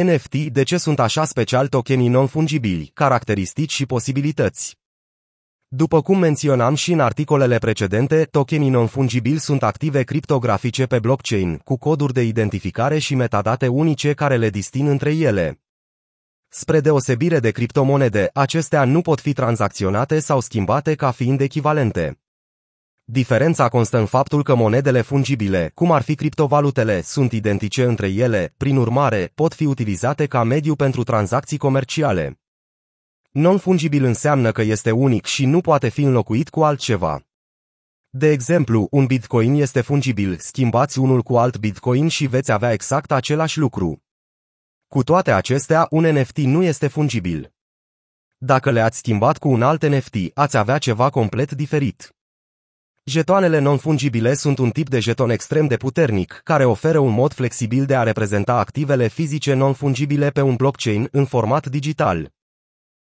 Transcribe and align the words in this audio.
NFT, 0.00 0.34
de 0.34 0.62
ce 0.62 0.76
sunt 0.76 1.00
așa 1.00 1.24
special 1.24 1.68
tokenii 1.68 2.08
non-fungibili, 2.08 2.90
caracteristici 2.94 3.72
și 3.72 3.86
posibilități? 3.86 4.78
După 5.68 6.02
cum 6.02 6.18
menționam 6.18 6.74
și 6.74 6.92
în 6.92 7.00
articolele 7.00 7.58
precedente, 7.58 8.28
tokenii 8.30 8.70
non-fungibili 8.70 9.38
sunt 9.38 9.62
active 9.62 10.02
criptografice 10.02 10.86
pe 10.86 10.98
blockchain, 10.98 11.56
cu 11.56 11.76
coduri 11.76 12.12
de 12.12 12.22
identificare 12.22 12.98
și 12.98 13.14
metadate 13.14 13.68
unice 13.68 14.12
care 14.12 14.36
le 14.36 14.50
distin 14.50 14.86
între 14.86 15.14
ele. 15.14 15.60
Spre 16.48 16.80
deosebire 16.80 17.38
de 17.38 17.50
criptomonede, 17.50 18.30
acestea 18.34 18.84
nu 18.84 19.00
pot 19.00 19.20
fi 19.20 19.32
tranzacționate 19.32 20.20
sau 20.20 20.40
schimbate 20.40 20.94
ca 20.94 21.10
fiind 21.10 21.40
echivalente. 21.40 22.21
Diferența 23.04 23.68
constă 23.68 23.98
în 23.98 24.06
faptul 24.06 24.42
că 24.42 24.54
monedele 24.54 25.00
fungibile, 25.00 25.70
cum 25.74 25.92
ar 25.92 26.02
fi 26.02 26.14
criptovalutele, 26.14 27.00
sunt 27.00 27.32
identice 27.32 27.84
între 27.84 28.08
ele, 28.08 28.54
prin 28.56 28.76
urmare, 28.76 29.32
pot 29.34 29.54
fi 29.54 29.64
utilizate 29.64 30.26
ca 30.26 30.42
mediu 30.42 30.74
pentru 30.74 31.02
tranzacții 31.02 31.58
comerciale. 31.58 32.40
Non-fungibil 33.30 34.04
înseamnă 34.04 34.52
că 34.52 34.62
este 34.62 34.90
unic 34.90 35.24
și 35.24 35.46
nu 35.46 35.60
poate 35.60 35.88
fi 35.88 36.02
înlocuit 36.02 36.48
cu 36.48 36.62
altceva. 36.64 37.22
De 38.10 38.30
exemplu, 38.30 38.88
un 38.90 39.06
bitcoin 39.06 39.54
este 39.54 39.80
fungibil, 39.80 40.36
schimbați 40.38 40.98
unul 40.98 41.22
cu 41.22 41.38
alt 41.38 41.58
bitcoin 41.58 42.08
și 42.08 42.26
veți 42.26 42.52
avea 42.52 42.72
exact 42.72 43.12
același 43.12 43.58
lucru. 43.58 44.02
Cu 44.88 45.02
toate 45.02 45.32
acestea, 45.32 45.86
un 45.90 46.04
NFT 46.04 46.36
nu 46.36 46.62
este 46.62 46.88
fungibil. 46.88 47.52
Dacă 48.36 48.70
le-ați 48.70 48.98
schimbat 48.98 49.38
cu 49.38 49.48
un 49.48 49.62
alt 49.62 49.82
NFT, 49.82 50.14
ați 50.34 50.56
avea 50.56 50.78
ceva 50.78 51.10
complet 51.10 51.52
diferit. 51.52 52.14
Jetoanele 53.04 53.58
non-fungibile 53.58 54.34
sunt 54.34 54.58
un 54.58 54.70
tip 54.70 54.88
de 54.88 55.00
jeton 55.00 55.30
extrem 55.30 55.66
de 55.66 55.76
puternic, 55.76 56.40
care 56.44 56.64
oferă 56.64 56.98
un 56.98 57.12
mod 57.12 57.32
flexibil 57.32 57.84
de 57.84 57.96
a 57.96 58.02
reprezenta 58.02 58.58
activele 58.58 59.08
fizice 59.08 59.54
non-fungibile 59.54 60.30
pe 60.30 60.40
un 60.40 60.54
blockchain 60.54 61.08
în 61.10 61.24
format 61.24 61.66
digital. 61.66 62.32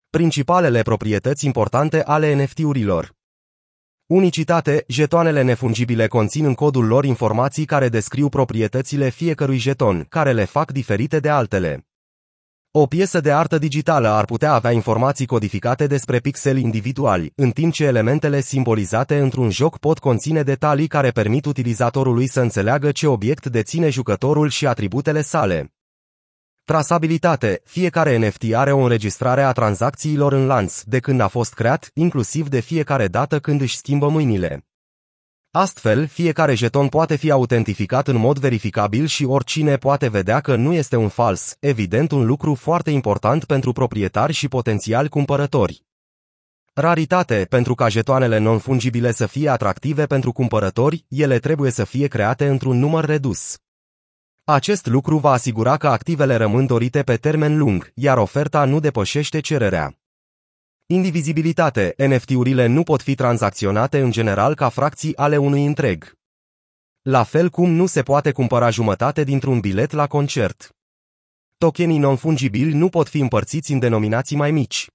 Principalele 0.10 0.82
proprietăți 0.82 1.46
importante 1.46 2.04
ale 2.04 2.44
NFT-urilor 2.44 3.12
Unicitate, 4.06 4.84
jetoanele 4.88 5.42
nefungibile 5.42 6.08
conțin 6.08 6.46
în 6.46 6.54
codul 6.54 6.86
lor 6.86 7.06
informații 7.06 7.66
care 7.66 7.90
descriu 7.90 8.30
proprietățile 8.30 9.10
fiecărui 9.10 9.58
jeton, 9.58 10.06
care 10.10 10.34
le 10.34 10.46
fac 10.46 10.72
diferite 10.72 11.20
de 11.20 11.30
altele. 11.30 11.89
O 12.72 12.86
piesă 12.86 13.20
de 13.20 13.32
artă 13.32 13.58
digitală 13.58 14.08
ar 14.08 14.26
putea 14.26 14.54
avea 14.54 14.72
informații 14.72 15.26
codificate 15.26 15.88
despre 15.88 16.20
pixeli 16.20 16.62
individuali, 16.62 17.32
în 17.36 17.52
timp 17.52 17.74
ce 17.74 17.84
elementele 17.84 18.42
simbolizate 18.42 19.20
într-un 19.20 19.50
joc 19.50 19.78
pot 19.78 20.00
conține 20.00 20.44
detalii 20.44 20.88
care 20.88 21.10
permit 21.10 21.46
utilizatorului 21.46 22.28
să 22.28 22.42
înțeleagă 22.42 22.92
ce 22.92 23.08
obiect 23.08 23.46
deține 23.46 23.90
jucătorul 23.90 24.50
și 24.50 24.68
atributele 24.68 25.22
sale. 25.22 25.74
Trasabilitate. 26.64 27.62
Fiecare 27.66 28.28
NFT 28.28 28.44
are 28.54 28.72
o 28.72 28.80
înregistrare 28.80 29.42
a 29.42 29.52
tranzacțiilor 29.52 30.34
în 30.34 30.46
lanț, 30.46 30.82
de 30.82 31.00
când 31.00 31.22
a 31.22 31.28
fost 31.28 31.54
creat, 31.54 31.92
inclusiv 31.94 32.48
de 32.48 32.60
fiecare 32.60 33.08
dată 33.08 33.40
când 33.40 33.62
își 33.62 33.78
schimbă 33.78 34.10
mâinile. 34.10 34.69
Astfel, 35.52 36.08
fiecare 36.08 36.54
jeton 36.54 36.88
poate 36.88 37.16
fi 37.16 37.32
autentificat 37.32 38.08
în 38.08 38.18
mod 38.18 38.40
verificabil 38.40 39.06
și 39.06 39.26
oricine 39.26 39.78
poate 39.78 40.08
vedea 40.08 40.40
că 40.40 40.56
nu 40.56 40.74
este 40.74 40.96
un 40.96 41.08
fals, 41.08 41.56
evident 41.60 42.12
un 42.12 42.26
lucru 42.26 42.54
foarte 42.56 42.92
important 42.92 43.46
pentru 43.46 43.72
proprietari 43.72 44.34
și 44.34 44.48
potențiali 44.48 45.10
cumpărători. 45.10 45.84
Raritate, 46.74 47.46
pentru 47.50 47.76
ca 47.76 47.88
jetoanele 47.88 48.38
non-fungibile 48.38 49.12
să 49.12 49.26
fie 49.26 49.50
atractive 49.50 50.06
pentru 50.06 50.32
cumpărători, 50.32 51.06
ele 51.08 51.40
trebuie 51.40 51.72
să 51.72 51.84
fie 51.84 52.08
create 52.08 52.48
într-un 52.48 52.80
număr 52.80 53.06
redus. 53.06 53.58
Acest 54.44 54.86
lucru 54.86 55.18
va 55.18 55.32
asigura 55.32 55.78
că 55.78 55.88
activele 55.88 56.36
rămân 56.36 56.66
dorite 56.66 57.04
pe 57.04 57.16
termen 57.16 57.58
lung, 57.58 57.92
iar 57.94 58.18
oferta 58.18 58.66
nu 58.66 58.80
depășește 58.80 59.40
cererea. 59.40 60.00
Indivizibilitate. 60.92 61.94
NFT-urile 61.98 62.66
nu 62.66 62.84
pot 62.84 63.02
fi 63.02 63.16
tranzacționate 63.16 64.00
în 64.00 64.12
general 64.12 64.56
ca 64.56 64.70
fracții 64.70 65.18
ale 65.18 65.38
unui 65.38 65.66
întreg. 65.66 66.14
La 67.02 67.24
fel 67.24 67.50
cum 67.50 67.70
nu 67.70 67.86
se 67.86 68.02
poate 68.02 68.32
cumpăra 68.32 68.70
jumătate 68.70 69.24
dintr-un 69.24 69.60
bilet 69.60 69.92
la 69.92 70.08
concert. 70.08 70.76
Tokenii 71.58 71.98
non-fungibili 71.98 72.74
nu 72.74 72.90
pot 72.90 73.08
fi 73.08 73.20
împărțiți 73.20 73.72
în 73.72 73.80
denominații 73.80 74.36
mai 74.36 74.52
mici. 74.52 74.88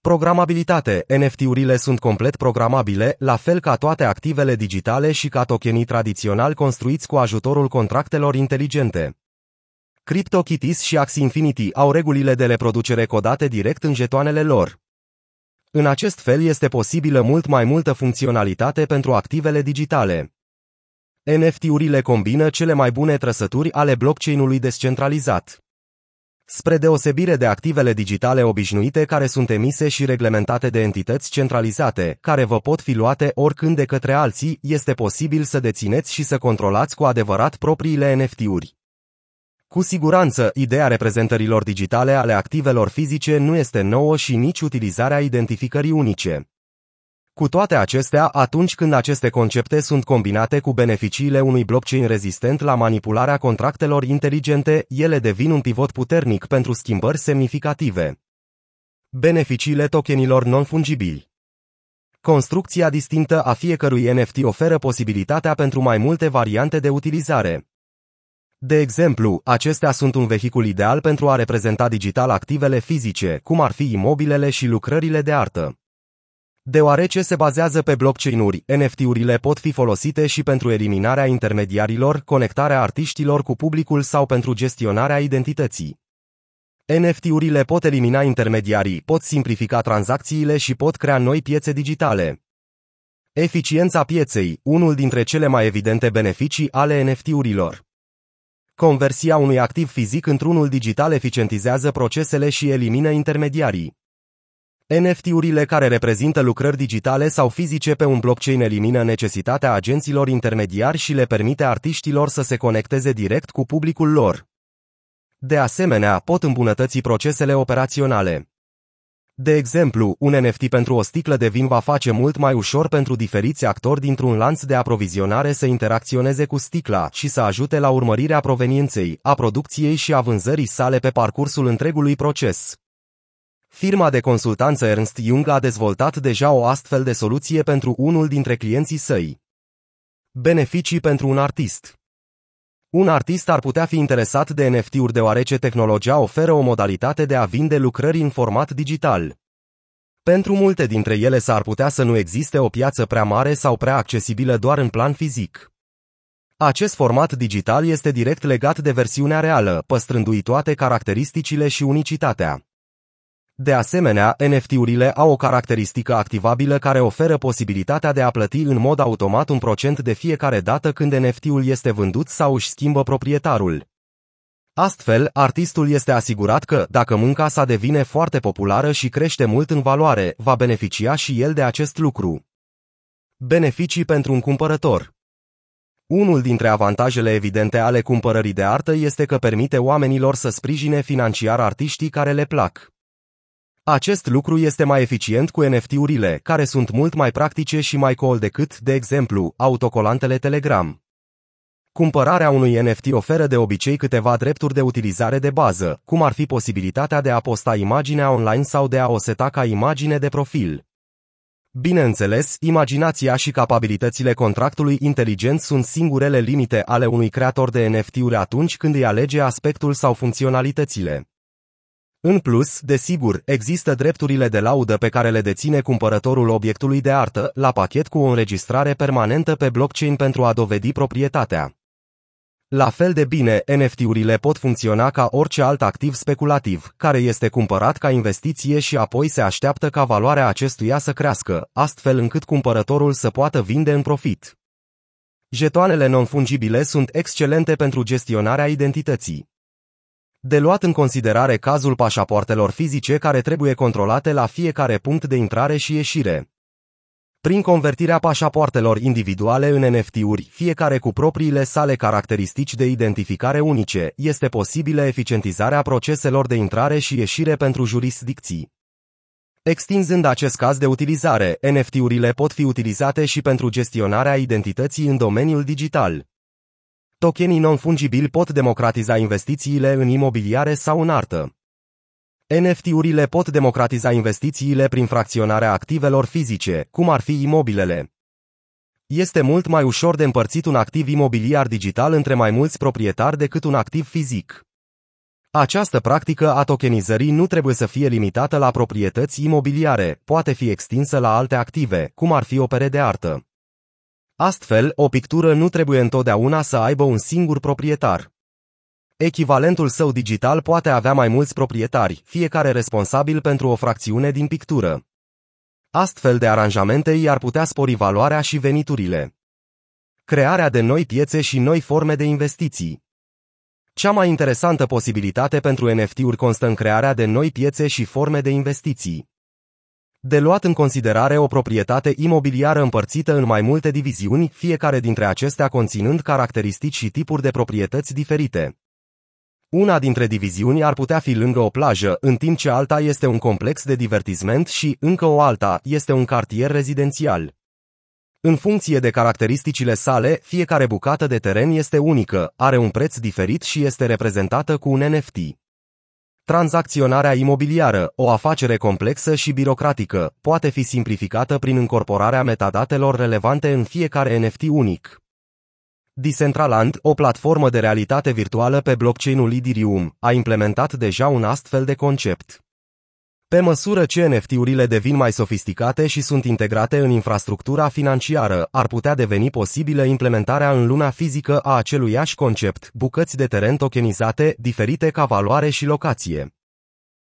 Programabilitate. 0.00 1.04
NFT-urile 1.18 1.76
sunt 1.76 1.98
complet 1.98 2.36
programabile, 2.36 3.16
la 3.18 3.36
fel 3.36 3.60
ca 3.60 3.76
toate 3.76 4.04
activele 4.04 4.54
digitale 4.54 5.12
și 5.12 5.28
ca 5.28 5.44
tokenii 5.44 5.84
tradițional 5.84 6.54
construiți 6.54 7.06
cu 7.06 7.16
ajutorul 7.16 7.68
contractelor 7.68 8.34
inteligente. 8.34 9.16
CryptoKitties 10.04 10.80
și 10.80 10.98
Axie 10.98 11.22
Infinity 11.22 11.72
au 11.72 11.92
regulile 11.92 12.34
de 12.34 12.46
reproducere 12.46 13.06
codate 13.06 13.48
direct 13.48 13.82
în 13.82 13.94
jetoanele 13.94 14.42
lor. 14.42 14.86
În 15.70 15.86
acest 15.86 16.20
fel 16.20 16.42
este 16.42 16.68
posibilă 16.68 17.20
mult 17.20 17.46
mai 17.46 17.64
multă 17.64 17.92
funcționalitate 17.92 18.86
pentru 18.86 19.14
activele 19.14 19.62
digitale. 19.62 20.32
NFT-urile 21.22 22.00
combină 22.00 22.50
cele 22.50 22.72
mai 22.72 22.90
bune 22.90 23.16
trăsături 23.16 23.72
ale 23.72 23.94
blockchain-ului 23.94 24.58
descentralizat. 24.58 25.62
Spre 26.44 26.78
deosebire 26.78 27.36
de 27.36 27.46
activele 27.46 27.92
digitale 27.92 28.42
obișnuite 28.42 29.04
care 29.04 29.26
sunt 29.26 29.50
emise 29.50 29.88
și 29.88 30.04
reglementate 30.04 30.70
de 30.70 30.82
entități 30.82 31.30
centralizate, 31.30 32.18
care 32.20 32.44
vă 32.44 32.60
pot 32.60 32.80
fi 32.80 32.92
luate 32.92 33.30
oricând 33.34 33.76
de 33.76 33.84
către 33.84 34.12
alții, 34.12 34.58
este 34.62 34.94
posibil 34.94 35.42
să 35.42 35.60
dețineți 35.60 36.12
și 36.12 36.22
să 36.22 36.38
controlați 36.38 36.94
cu 36.94 37.04
adevărat 37.04 37.56
propriile 37.56 38.14
NFT-uri. 38.14 38.77
Cu 39.68 39.82
siguranță, 39.82 40.50
ideea 40.54 40.86
reprezentărilor 40.86 41.62
digitale 41.62 42.12
ale 42.12 42.32
activelor 42.32 42.88
fizice 42.88 43.36
nu 43.36 43.56
este 43.56 43.80
nouă 43.80 44.16
și 44.16 44.36
nici 44.36 44.60
utilizarea 44.60 45.20
identificării 45.20 45.90
unice. 45.90 46.50
Cu 47.32 47.48
toate 47.48 47.74
acestea, 47.76 48.26
atunci 48.26 48.74
când 48.74 48.92
aceste 48.92 49.28
concepte 49.28 49.80
sunt 49.80 50.04
combinate 50.04 50.60
cu 50.60 50.72
beneficiile 50.72 51.40
unui 51.40 51.64
blockchain 51.64 52.06
rezistent 52.06 52.60
la 52.60 52.74
manipularea 52.74 53.36
contractelor 53.36 54.04
inteligente, 54.04 54.84
ele 54.88 55.18
devin 55.18 55.50
un 55.50 55.60
pivot 55.60 55.90
puternic 55.90 56.46
pentru 56.46 56.72
schimbări 56.72 57.18
semnificative. 57.18 58.20
Beneficiile 59.08 59.86
tokenilor 59.86 60.44
non-fungibili 60.44 61.30
Construcția 62.20 62.90
distinctă 62.90 63.42
a 63.42 63.52
fiecărui 63.52 64.12
NFT 64.12 64.42
oferă 64.42 64.78
posibilitatea 64.78 65.54
pentru 65.54 65.80
mai 65.80 65.98
multe 65.98 66.28
variante 66.28 66.78
de 66.80 66.88
utilizare. 66.88 67.67
De 68.60 68.80
exemplu, 68.80 69.40
acestea 69.44 69.90
sunt 69.90 70.14
un 70.14 70.26
vehicul 70.26 70.66
ideal 70.66 71.00
pentru 71.00 71.28
a 71.28 71.34
reprezenta 71.34 71.88
digital 71.88 72.30
activele 72.30 72.78
fizice, 72.78 73.40
cum 73.42 73.60
ar 73.60 73.72
fi 73.72 73.92
imobilele 73.92 74.50
și 74.50 74.66
lucrările 74.66 75.22
de 75.22 75.32
artă. 75.32 75.78
Deoarece 76.62 77.22
se 77.22 77.36
bazează 77.36 77.82
pe 77.82 77.94
blockchain-uri, 77.94 78.64
NFT-urile 78.66 79.36
pot 79.36 79.58
fi 79.58 79.72
folosite 79.72 80.26
și 80.26 80.42
pentru 80.42 80.70
eliminarea 80.70 81.26
intermediarilor, 81.26 82.20
conectarea 82.20 82.82
artiștilor 82.82 83.42
cu 83.42 83.56
publicul 83.56 84.02
sau 84.02 84.26
pentru 84.26 84.54
gestionarea 84.54 85.20
identității. 85.20 86.00
NFT-urile 86.98 87.62
pot 87.62 87.84
elimina 87.84 88.22
intermediarii, 88.22 89.00
pot 89.00 89.22
simplifica 89.22 89.80
tranzacțiile 89.80 90.56
și 90.56 90.74
pot 90.74 90.96
crea 90.96 91.18
noi 91.18 91.42
piețe 91.42 91.72
digitale. 91.72 92.42
Eficiența 93.32 94.04
pieței, 94.04 94.60
unul 94.62 94.94
dintre 94.94 95.22
cele 95.22 95.46
mai 95.46 95.66
evidente 95.66 96.10
beneficii 96.10 96.72
ale 96.72 97.12
NFT-urilor. 97.12 97.86
Conversia 98.80 99.36
unui 99.36 99.58
activ 99.58 99.90
fizic 99.90 100.26
într-unul 100.26 100.68
digital 100.68 101.12
eficientizează 101.12 101.90
procesele 101.90 102.48
și 102.48 102.70
elimină 102.70 103.08
intermediarii. 103.08 103.96
NFT-urile 104.86 105.64
care 105.64 105.86
reprezintă 105.88 106.40
lucrări 106.40 106.76
digitale 106.76 107.28
sau 107.28 107.48
fizice 107.48 107.94
pe 107.94 108.04
un 108.04 108.18
blockchain 108.18 108.60
elimină 108.60 109.02
necesitatea 109.02 109.72
agenților 109.72 110.28
intermediari 110.28 110.98
și 110.98 111.12
le 111.12 111.24
permite 111.24 111.64
artiștilor 111.64 112.28
să 112.28 112.42
se 112.42 112.56
conecteze 112.56 113.12
direct 113.12 113.50
cu 113.50 113.64
publicul 113.64 114.12
lor. 114.12 114.46
De 115.38 115.58
asemenea, 115.58 116.18
pot 116.18 116.42
îmbunătăți 116.42 117.00
procesele 117.00 117.54
operaționale. 117.54 118.48
De 119.40 119.56
exemplu, 119.56 120.16
un 120.18 120.32
NFT 120.40 120.68
pentru 120.68 120.94
o 120.94 121.02
sticlă 121.02 121.36
de 121.36 121.48
vin 121.48 121.66
va 121.66 121.80
face 121.80 122.10
mult 122.10 122.36
mai 122.36 122.54
ușor 122.54 122.88
pentru 122.88 123.16
diferiți 123.16 123.64
actori 123.64 124.00
dintr-un 124.00 124.36
lanț 124.36 124.62
de 124.62 124.74
aprovizionare 124.74 125.52
să 125.52 125.66
interacționeze 125.66 126.46
cu 126.46 126.56
sticla 126.56 127.08
și 127.12 127.28
să 127.28 127.40
ajute 127.40 127.78
la 127.78 127.90
urmărirea 127.90 128.40
provenienței, 128.40 129.18
a 129.22 129.34
producției 129.34 129.94
și 129.94 130.14
a 130.14 130.20
vânzării 130.20 130.66
sale 130.66 130.98
pe 130.98 131.10
parcursul 131.10 131.66
întregului 131.66 132.16
proces. 132.16 132.76
Firma 133.68 134.10
de 134.10 134.20
consultanță 134.20 134.86
Ernst 134.86 135.18
Young 135.18 135.48
a 135.48 135.58
dezvoltat 135.58 136.16
deja 136.16 136.50
o 136.50 136.64
astfel 136.64 137.04
de 137.04 137.12
soluție 137.12 137.62
pentru 137.62 137.94
unul 137.96 138.28
dintre 138.28 138.56
clienții 138.56 138.96
săi. 138.96 139.40
Beneficii 140.30 141.00
pentru 141.00 141.28
un 141.28 141.38
artist 141.38 141.97
Un 142.98 143.08
artist 143.08 143.48
ar 143.48 143.58
putea 143.58 143.84
fi 143.84 143.96
interesat 143.96 144.50
de 144.50 144.68
NFT-uri 144.68 145.12
deoarece 145.12 145.56
tehnologia 145.56 146.18
oferă 146.18 146.52
o 146.52 146.60
modalitate 146.60 147.24
de 147.24 147.36
a 147.36 147.44
vinde 147.44 147.76
lucrări 147.76 148.20
în 148.20 148.30
format 148.30 148.70
digital. 148.70 149.36
Pentru 150.22 150.54
multe 150.54 150.86
dintre 150.86 151.14
ele 151.14 151.38
s-ar 151.38 151.62
putea 151.62 151.88
să 151.88 152.02
nu 152.02 152.16
existe 152.16 152.58
o 152.58 152.68
piață 152.68 153.06
prea 153.06 153.24
mare 153.24 153.54
sau 153.54 153.76
prea 153.76 153.96
accesibilă 153.96 154.56
doar 154.56 154.78
în 154.78 154.88
plan 154.88 155.12
fizic. 155.12 155.72
Acest 156.56 156.94
format 156.94 157.32
digital 157.32 157.86
este 157.86 158.10
direct 158.10 158.42
legat 158.42 158.78
de 158.78 158.92
versiunea 158.92 159.40
reală, 159.40 159.84
păstrându-i 159.86 160.42
toate 160.42 160.74
caracteristicile 160.74 161.68
și 161.68 161.82
unicitatea. 161.82 162.67
De 163.60 163.72
asemenea, 163.72 164.36
NFT-urile 164.48 165.10
au 165.10 165.30
o 165.30 165.36
caracteristică 165.36 166.14
activabilă 166.14 166.78
care 166.78 167.00
oferă 167.00 167.38
posibilitatea 167.38 168.12
de 168.12 168.22
a 168.22 168.30
plăti 168.30 168.60
în 168.60 168.76
mod 168.76 168.98
automat 168.98 169.48
un 169.48 169.58
procent 169.58 170.00
de 170.00 170.12
fiecare 170.12 170.60
dată 170.60 170.92
când 170.92 171.12
NFT-ul 171.12 171.66
este 171.66 171.90
vândut 171.90 172.28
sau 172.28 172.54
își 172.54 172.68
schimbă 172.68 173.02
proprietarul. 173.02 173.86
Astfel, 174.74 175.30
artistul 175.32 175.90
este 175.90 176.12
asigurat 176.12 176.64
că, 176.64 176.86
dacă 176.90 177.16
munca 177.16 177.48
sa 177.48 177.64
devine 177.64 178.02
foarte 178.02 178.38
populară 178.38 178.92
și 178.92 179.08
crește 179.08 179.44
mult 179.44 179.70
în 179.70 179.82
valoare, 179.82 180.34
va 180.36 180.54
beneficia 180.54 181.14
și 181.14 181.40
el 181.40 181.52
de 181.52 181.62
acest 181.62 181.98
lucru. 181.98 182.46
Beneficii 183.36 184.04
pentru 184.04 184.32
un 184.32 184.40
cumpărător 184.40 185.16
unul 186.06 186.42
dintre 186.42 186.68
avantajele 186.68 187.34
evidente 187.34 187.78
ale 187.78 188.00
cumpărării 188.00 188.52
de 188.52 188.64
artă 188.64 188.92
este 188.92 189.24
că 189.24 189.38
permite 189.38 189.78
oamenilor 189.78 190.34
să 190.34 190.48
sprijine 190.48 191.00
financiar 191.00 191.60
artiștii 191.60 192.08
care 192.08 192.32
le 192.32 192.44
plac. 192.44 192.92
Acest 193.90 194.26
lucru 194.26 194.58
este 194.58 194.84
mai 194.84 195.02
eficient 195.02 195.50
cu 195.50 195.62
NFT-urile, 195.62 196.40
care 196.42 196.64
sunt 196.64 196.90
mult 196.90 197.14
mai 197.14 197.30
practice 197.30 197.80
și 197.80 197.96
mai 197.96 198.14
cool 198.14 198.38
decât, 198.38 198.80
de 198.80 198.94
exemplu, 198.94 199.54
autocolantele 199.56 200.38
Telegram. 200.38 201.02
Cumpărarea 201.92 202.50
unui 202.50 202.80
NFT 202.80 203.12
oferă 203.12 203.46
de 203.46 203.56
obicei 203.56 203.96
câteva 203.96 204.36
drepturi 204.36 204.74
de 204.74 204.80
utilizare 204.80 205.38
de 205.38 205.50
bază, 205.50 206.00
cum 206.04 206.22
ar 206.22 206.32
fi 206.32 206.46
posibilitatea 206.46 207.20
de 207.20 207.30
a 207.30 207.40
posta 207.40 207.76
imaginea 207.76 208.30
online 208.30 208.62
sau 208.62 208.88
de 208.88 208.98
a 208.98 209.08
o 209.08 209.18
seta 209.18 209.48
ca 209.48 209.64
imagine 209.64 210.18
de 210.18 210.28
profil. 210.28 210.86
Bineînțeles, 211.70 212.56
imaginația 212.60 213.36
și 213.36 213.50
capabilitățile 213.50 214.32
contractului 214.32 214.96
inteligent 215.00 215.60
sunt 215.60 215.84
singurele 215.84 216.38
limite 216.40 216.82
ale 216.84 217.06
unui 217.06 217.28
creator 217.28 217.70
de 217.70 217.86
NFT-uri 217.86 218.34
atunci 218.34 218.76
când 218.76 218.94
îi 218.94 219.04
alege 219.04 219.40
aspectul 219.40 219.92
sau 219.92 220.14
funcționalitățile. 220.14 221.28
În 222.20 222.38
plus, 222.38 222.80
desigur, 222.80 223.42
există 223.44 223.94
drepturile 223.94 224.48
de 224.48 224.60
laudă 224.60 224.96
pe 224.96 225.08
care 225.08 225.30
le 225.30 225.40
deține 225.40 225.80
cumpărătorul 225.80 226.48
obiectului 226.48 227.00
de 227.00 227.12
artă, 227.12 227.50
la 227.54 227.72
pachet 227.72 228.08
cu 228.08 228.18
o 228.18 228.26
înregistrare 228.28 228.94
permanentă 228.94 229.54
pe 229.54 229.70
blockchain 229.70 230.16
pentru 230.16 230.44
a 230.44 230.52
dovedi 230.52 230.92
proprietatea. 230.92 231.72
La 232.68 232.90
fel 232.90 233.12
de 233.12 233.24
bine, 233.24 233.62
NFT-urile 233.76 234.36
pot 234.36 234.58
funcționa 234.58 235.10
ca 235.10 235.28
orice 235.30 235.62
alt 235.62 235.82
activ 235.82 236.14
speculativ, 236.14 236.92
care 236.96 237.18
este 237.18 237.48
cumpărat 237.48 237.96
ca 237.96 238.10
investiție 238.10 238.78
și 238.78 238.96
apoi 238.96 239.28
se 239.28 239.40
așteaptă 239.40 239.90
ca 239.90 240.04
valoarea 240.04 240.46
acestuia 240.46 240.98
să 240.98 241.12
crească, 241.12 241.68
astfel 241.72 242.18
încât 242.18 242.44
cumpărătorul 242.44 243.12
să 243.12 243.30
poată 243.30 243.62
vinde 243.62 243.92
în 243.92 244.02
profit. 244.02 244.58
Jetoanele 245.48 246.06
non-fungibile 246.06 246.82
sunt 246.82 247.08
excelente 247.12 247.74
pentru 247.74 248.02
gestionarea 248.02 248.68
identității. 248.68 249.48
De 250.40 250.58
luat 250.58 250.82
în 250.82 250.92
considerare 250.92 251.56
cazul 251.56 251.94
pașapoartelor 251.94 252.70
fizice 252.70 253.18
care 253.18 253.40
trebuie 253.40 253.74
controlate 253.74 254.32
la 254.32 254.46
fiecare 254.46 254.98
punct 254.98 255.24
de 255.26 255.36
intrare 255.36 255.76
și 255.76 255.94
ieșire. 255.94 256.50
Prin 257.40 257.62
convertirea 257.62 258.18
pașapoartelor 258.18 258.98
individuale 258.98 259.68
în 259.68 259.96
NFT-uri, 259.96 260.48
fiecare 260.50 260.98
cu 260.98 261.12
propriile 261.12 261.64
sale 261.64 261.94
caracteristici 261.94 262.74
de 262.74 262.86
identificare 262.86 263.60
unice, 263.60 264.12
este 264.16 264.48
posibilă 264.48 265.02
eficientizarea 265.02 265.82
proceselor 265.82 266.46
de 266.46 266.54
intrare 266.54 266.98
și 266.98 267.18
ieșire 267.18 267.56
pentru 267.56 267.84
jurisdicții. 267.84 268.72
Extinzând 269.62 270.24
acest 270.24 270.56
caz 270.56 270.78
de 270.78 270.86
utilizare, 270.86 271.58
NFT-urile 271.72 272.30
pot 272.30 272.52
fi 272.52 272.62
utilizate 272.62 273.24
și 273.24 273.42
pentru 273.42 273.68
gestionarea 273.68 274.36
identității 274.36 275.06
în 275.06 275.16
domeniul 275.16 275.64
digital. 275.64 276.26
Tokenii 277.18 277.58
non-fungibili 277.58 278.28
pot 278.28 278.50
democratiza 278.50 279.16
investițiile 279.16 279.92
în 279.92 280.08
imobiliare 280.08 280.74
sau 280.74 281.00
în 281.00 281.10
artă. 281.10 281.56
NFT-urile 282.60 283.26
pot 283.26 283.48
democratiza 283.48 284.12
investițiile 284.12 284.88
prin 284.88 285.06
fracționarea 285.06 285.72
activelor 285.72 286.24
fizice, 286.24 286.88
cum 286.90 287.10
ar 287.10 287.20
fi 287.20 287.42
imobilele. 287.42 288.12
Este 289.06 289.40
mult 289.40 289.66
mai 289.66 289.82
ușor 289.82 290.16
de 290.16 290.24
împărțit 290.24 290.64
un 290.64 290.74
activ 290.74 291.08
imobiliar 291.08 291.66
digital 291.66 292.12
între 292.12 292.34
mai 292.34 292.50
mulți 292.50 292.78
proprietari 292.78 293.36
decât 293.36 293.64
un 293.64 293.74
activ 293.74 294.08
fizic. 294.08 294.66
Această 295.50 296.00
practică 296.00 296.52
a 296.54 296.64
tokenizării 296.64 297.30
nu 297.30 297.46
trebuie 297.46 297.74
să 297.74 297.86
fie 297.86 298.08
limitată 298.08 298.56
la 298.56 298.70
proprietăți 298.70 299.44
imobiliare, 299.44 300.20
poate 300.24 300.52
fi 300.52 300.70
extinsă 300.70 301.18
la 301.18 301.36
alte 301.36 301.54
active, 301.54 302.10
cum 302.14 302.32
ar 302.32 302.42
fi 302.42 302.58
opere 302.58 302.88
de 302.88 303.00
artă. 303.00 303.47
Astfel, 304.40 304.92
o 304.94 305.08
pictură 305.08 305.54
nu 305.54 305.68
trebuie 305.68 306.00
întotdeauna 306.00 306.62
să 306.62 306.76
aibă 306.76 307.02
un 307.02 307.18
singur 307.18 307.60
proprietar. 307.60 308.32
Echivalentul 309.16 309.88
său 309.88 310.12
digital 310.12 310.62
poate 310.62 310.88
avea 310.88 311.12
mai 311.12 311.28
mulți 311.28 311.54
proprietari, 311.54 312.22
fiecare 312.24 312.70
responsabil 312.70 313.40
pentru 313.40 313.68
o 313.68 313.74
fracțiune 313.74 314.30
din 314.30 314.46
pictură. 314.46 315.06
Astfel 315.90 316.38
de 316.38 316.48
aranjamente 316.48 317.10
i-ar 317.10 317.38
putea 317.38 317.64
spori 317.64 317.94
valoarea 317.94 318.40
și 318.40 318.58
veniturile. 318.58 319.34
Crearea 320.24 320.68
de 320.68 320.80
noi 320.80 321.06
piețe 321.06 321.40
și 321.40 321.58
noi 321.58 321.80
forme 321.80 322.14
de 322.14 322.24
investiții. 322.24 323.02
Cea 323.92 324.10
mai 324.10 324.28
interesantă 324.28 324.86
posibilitate 324.86 325.60
pentru 325.60 325.94
NFT-uri 325.94 326.36
constă 326.36 326.66
în 326.66 326.74
crearea 326.74 327.14
de 327.14 327.24
noi 327.24 327.50
piețe 327.50 327.86
și 327.86 328.04
forme 328.04 328.40
de 328.40 328.50
investiții. 328.50 329.28
De 330.20 330.38
luat 330.38 330.64
în 330.64 330.72
considerare 330.72 331.36
o 331.36 331.46
proprietate 331.46 332.12
imobiliară 332.16 332.82
împărțită 332.82 333.36
în 333.36 333.44
mai 333.44 333.60
multe 333.60 333.90
diviziuni, 333.90 334.48
fiecare 334.48 335.00
dintre 335.00 335.24
acestea 335.24 335.68
conținând 335.68 336.20
caracteristici 336.20 336.96
și 336.96 337.10
tipuri 337.10 337.42
de 337.42 337.50
proprietăți 337.50 338.14
diferite. 338.14 338.78
Una 339.68 339.98
dintre 339.98 340.26
diviziuni 340.26 340.82
ar 340.82 340.92
putea 340.92 341.18
fi 341.18 341.34
lângă 341.34 341.58
o 341.58 341.68
plajă, 341.68 342.16
în 342.20 342.36
timp 342.36 342.56
ce 342.56 342.70
alta 342.70 343.00
este 343.00 343.26
un 343.26 343.38
complex 343.38 343.84
de 343.84 343.94
divertisment 343.94 344.66
și, 344.66 344.96
încă 345.00 345.24
o 345.24 345.40
alta, 345.40 345.80
este 345.82 346.12
un 346.12 346.24
cartier 346.24 346.70
rezidențial. 346.70 347.54
În 348.40 348.56
funcție 348.56 348.98
de 348.98 349.10
caracteristicile 349.10 349.94
sale, 349.94 350.38
fiecare 350.42 350.86
bucată 350.86 351.26
de 351.26 351.38
teren 351.38 351.70
este 351.70 351.98
unică, 351.98 352.52
are 352.56 352.76
un 352.76 352.90
preț 352.90 353.18
diferit 353.18 353.62
și 353.62 353.84
este 353.84 354.06
reprezentată 354.06 354.76
cu 354.76 354.90
un 354.90 355.00
NFT. 355.00 355.36
Tranzacționarea 356.48 357.34
imobiliară, 357.34 358.12
o 358.14 358.30
afacere 358.30 358.76
complexă 358.76 359.34
și 359.34 359.52
birocratică, 359.52 360.34
poate 360.40 360.68
fi 360.68 360.82
simplificată 360.82 361.58
prin 361.58 361.76
incorporarea 361.76 362.42
metadatelor 362.42 363.16
relevante 363.16 363.72
în 363.72 363.84
fiecare 363.84 364.38
NFT 364.38 364.62
unic. 364.68 365.20
Decentraland, 366.12 366.98
o 367.02 367.14
platformă 367.14 367.70
de 367.70 367.80
realitate 367.80 368.30
virtuală 368.30 368.80
pe 368.80 368.94
blockchain-ul 368.94 369.52
Ethereum, 369.52 370.16
a 370.18 370.32
implementat 370.32 370.92
deja 370.92 371.28
un 371.28 371.44
astfel 371.44 371.84
de 371.84 371.94
concept. 371.94 372.67
Pe 373.54 373.60
măsură 373.60 374.04
ce 374.04 374.26
NFT-urile 374.26 374.86
devin 374.86 375.16
mai 375.16 375.32
sofisticate 375.32 376.06
și 376.06 376.20
sunt 376.20 376.44
integrate 376.44 376.98
în 376.98 377.10
infrastructura 377.10 377.88
financiară, 377.88 378.68
ar 378.70 378.86
putea 378.86 379.14
deveni 379.14 379.50
posibilă 379.50 380.04
implementarea 380.04 380.70
în 380.70 380.86
lumea 380.86 381.10
fizică 381.10 381.58
a 381.58 381.76
aceluiași 381.76 382.34
concept, 382.34 382.90
bucăți 382.92 383.36
de 383.36 383.46
teren 383.46 383.76
tokenizate, 383.76 384.54
diferite 384.58 385.10
ca 385.10 385.24
valoare 385.24 385.70
și 385.70 385.84
locație. 385.84 386.57